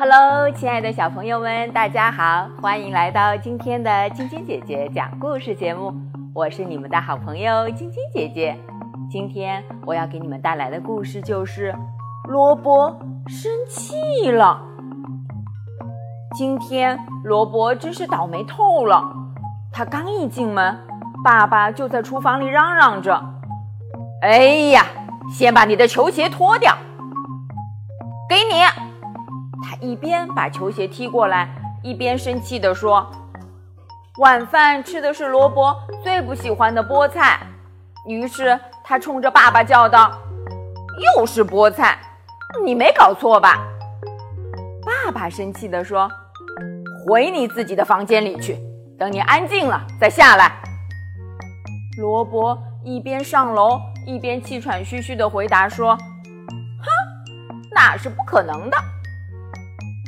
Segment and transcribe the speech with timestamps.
[0.00, 5.92] Hello，亲爱的小朋友们，大家好，欢迎来到今天的晶晶姐姐讲故事节目。
[6.32, 8.56] 我是你们的好朋友晶晶姐姐。
[9.10, 11.74] 今天我要给你们带来的故事就是
[12.28, 12.96] 萝卜
[13.26, 14.62] 生气了。
[16.36, 19.02] 今天萝卜真是倒霉透了。
[19.72, 20.78] 他刚一进门，
[21.24, 23.20] 爸爸就在厨房里嚷嚷着
[24.22, 24.86] ：“哎呀，
[25.28, 26.72] 先把你的球鞋脱掉，
[28.28, 28.62] 给你。”
[29.62, 31.48] 他一边把球鞋踢过来，
[31.82, 33.10] 一边生气地说
[34.20, 37.40] ：“晚饭吃的是萝卜最不喜欢的菠菜。”
[38.06, 40.12] 于是他冲着爸爸叫道
[41.16, 41.98] ：“又是菠菜，
[42.64, 43.58] 你没搞错吧？”
[44.86, 46.10] 爸爸生气地说
[47.06, 48.56] ：“回你自己的房间里去，
[48.98, 50.52] 等你安静了再下来。”
[51.98, 56.86] 萝卜一边上楼一边气喘吁吁地回答说：“哼，
[57.74, 58.76] 那是不可能的。”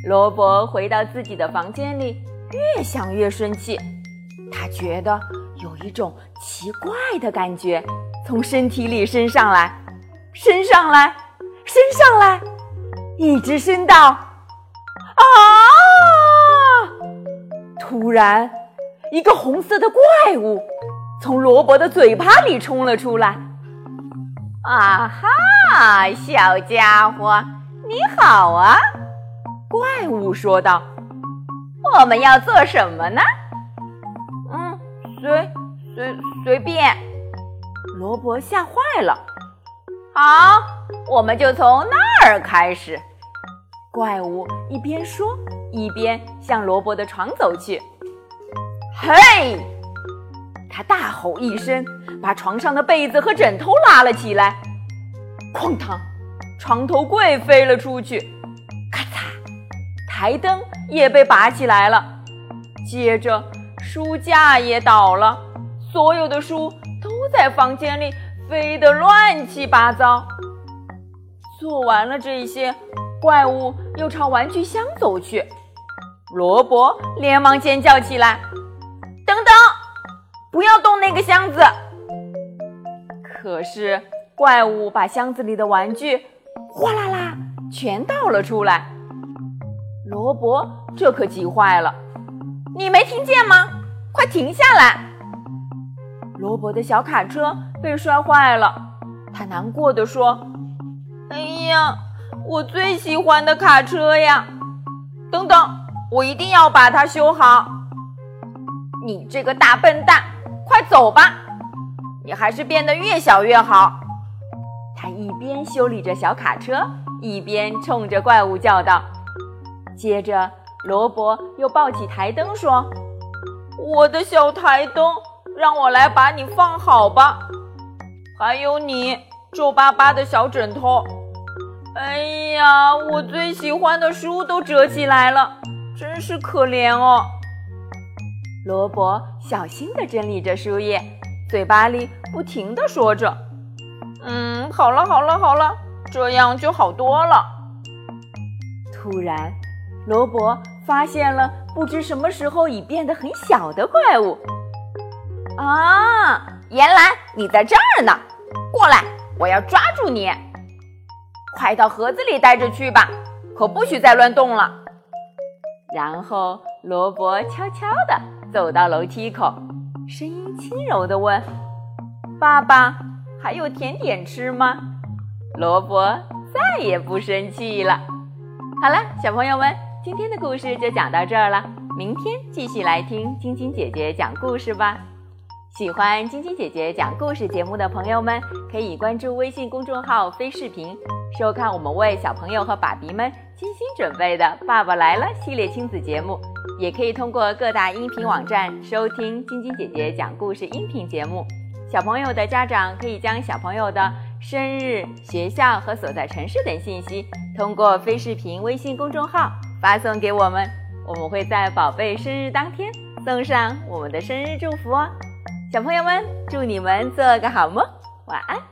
[0.06, 2.22] 罗伯回到自己的房间里，
[2.76, 3.78] 越想越生气。
[4.50, 5.20] 他觉得
[5.62, 7.84] 有一种奇怪的感觉
[8.26, 9.72] 从身体里升上来，
[10.32, 11.14] 升上来，
[11.64, 12.40] 升上来，
[13.18, 14.18] 一直升到啊！
[17.78, 18.50] 突然，
[19.12, 20.60] 一个红色的怪物
[21.22, 23.36] 从罗伯的嘴巴里冲了出来。
[24.62, 27.42] 啊哈，小家伙，
[27.88, 28.78] 你好啊！
[29.70, 30.82] 怪物说道
[31.94, 33.20] ：“我们要做什么呢
[34.52, 34.76] ？”“嗯，
[35.20, 35.48] 随
[35.94, 36.92] 随随便。”
[37.96, 39.16] 萝卜吓坏了。
[40.12, 40.60] “好，
[41.08, 43.00] 我们就从那儿开始。”
[43.94, 45.38] 怪物一边说，
[45.70, 47.80] 一边向萝卜的床走去。
[49.00, 49.56] “嘿！”
[50.68, 51.84] 他大吼一声，
[52.20, 54.60] 把床上的被子和枕头拉了起来。
[55.54, 55.96] 哐当，
[56.58, 58.34] 床头柜飞了出去。
[60.20, 60.60] 台灯
[60.90, 62.04] 也被拔起来了，
[62.86, 63.42] 接着
[63.82, 65.34] 书架也倒了，
[65.90, 66.68] 所有的书
[67.02, 68.12] 都在房间里
[68.46, 70.22] 飞得乱七八糟。
[71.58, 72.74] 做完了这些，
[73.22, 75.42] 怪物又朝玩具箱走去。
[76.34, 78.38] 萝卜连忙尖叫起来
[79.26, 79.46] ：“等等，
[80.52, 81.62] 不要动那个箱子！”
[83.24, 83.98] 可是
[84.34, 86.26] 怪物把箱子里的玩具
[86.68, 87.38] 哗啦啦
[87.72, 88.99] 全倒了出来。
[90.20, 91.94] 罗伯这可急坏了，
[92.76, 93.66] 你没听见吗？
[94.12, 95.00] 快停下来！
[96.36, 98.70] 罗伯的小卡车被摔坏了，
[99.32, 100.46] 他难过的说
[101.32, 101.38] ：“哎
[101.70, 101.96] 呀，
[102.44, 104.44] 我最喜欢的卡车呀！
[105.32, 105.58] 等等，
[106.10, 107.66] 我一定要把它修好。”
[109.02, 110.22] 你这个大笨蛋，
[110.66, 111.32] 快走吧！
[112.26, 113.98] 你还是变得越小越好。
[114.94, 116.86] 他一边修理着小卡车，
[117.22, 119.00] 一边冲着怪物叫道。
[120.00, 120.50] 接着，
[120.84, 122.82] 萝卜又抱起台灯说
[123.76, 125.12] ：“我的小台灯，
[125.58, 127.38] 让我来把你放好吧。
[128.38, 129.18] 还有你
[129.52, 131.04] 皱巴巴的小枕头。
[131.94, 132.16] 哎
[132.54, 135.58] 呀，我最喜欢的书都折起来了，
[135.94, 137.22] 真是可怜哦。”
[138.64, 140.98] 萝卜小心地整理着书页，
[141.50, 143.36] 嘴巴里不停地说着
[144.24, 145.76] ：“嗯，好了，好了，好了，
[146.10, 147.44] 这样就好多了。”
[148.96, 149.52] 突然。
[150.06, 154.38] 萝卜发现了不知什么时候已变得很小的怪物。
[155.56, 158.12] 啊，原来你在这儿呢！
[158.72, 159.04] 过来，
[159.38, 160.30] 我要抓住你！
[161.58, 163.08] 快到盒子里待着去吧，
[163.56, 164.72] 可不许再乱动了。
[165.94, 168.20] 然后，萝卜悄悄地
[168.52, 169.52] 走到楼梯口，
[170.08, 171.42] 声音轻柔地问
[172.40, 172.96] ：“爸爸，
[173.42, 174.78] 还有甜点吃吗？”
[175.58, 176.00] 萝卜
[176.54, 178.00] 再也不生气了。
[178.80, 179.89] 好了，小朋友们。
[180.02, 181.62] 今天的故事就讲到这儿了，
[181.94, 184.98] 明天继续来听晶晶姐姐讲故事吧。
[185.76, 188.40] 喜欢晶晶姐姐讲故事节目的朋友们，
[188.72, 190.96] 可以关注微信公众号“飞视频”，
[191.38, 196.40] 收看我们为小朋友和爸比们精心准备的《爸爸来了》系列亲子节目。
[196.78, 201.44] 也可以通过各大音频网站收听晶晶姐姐讲故事音频节目。
[201.92, 204.10] 小朋友的家长可以将小朋友的
[204.40, 209.52] 生日、学校和所在城市等信息，通过飞视频微信公众号。
[209.80, 210.68] 发送给我们，
[211.06, 212.92] 我们会在宝贝生日当天
[213.24, 215.08] 送上我们的生日祝福哦。
[215.72, 217.82] 小朋友们，祝你们做个好梦，
[218.26, 218.69] 晚安。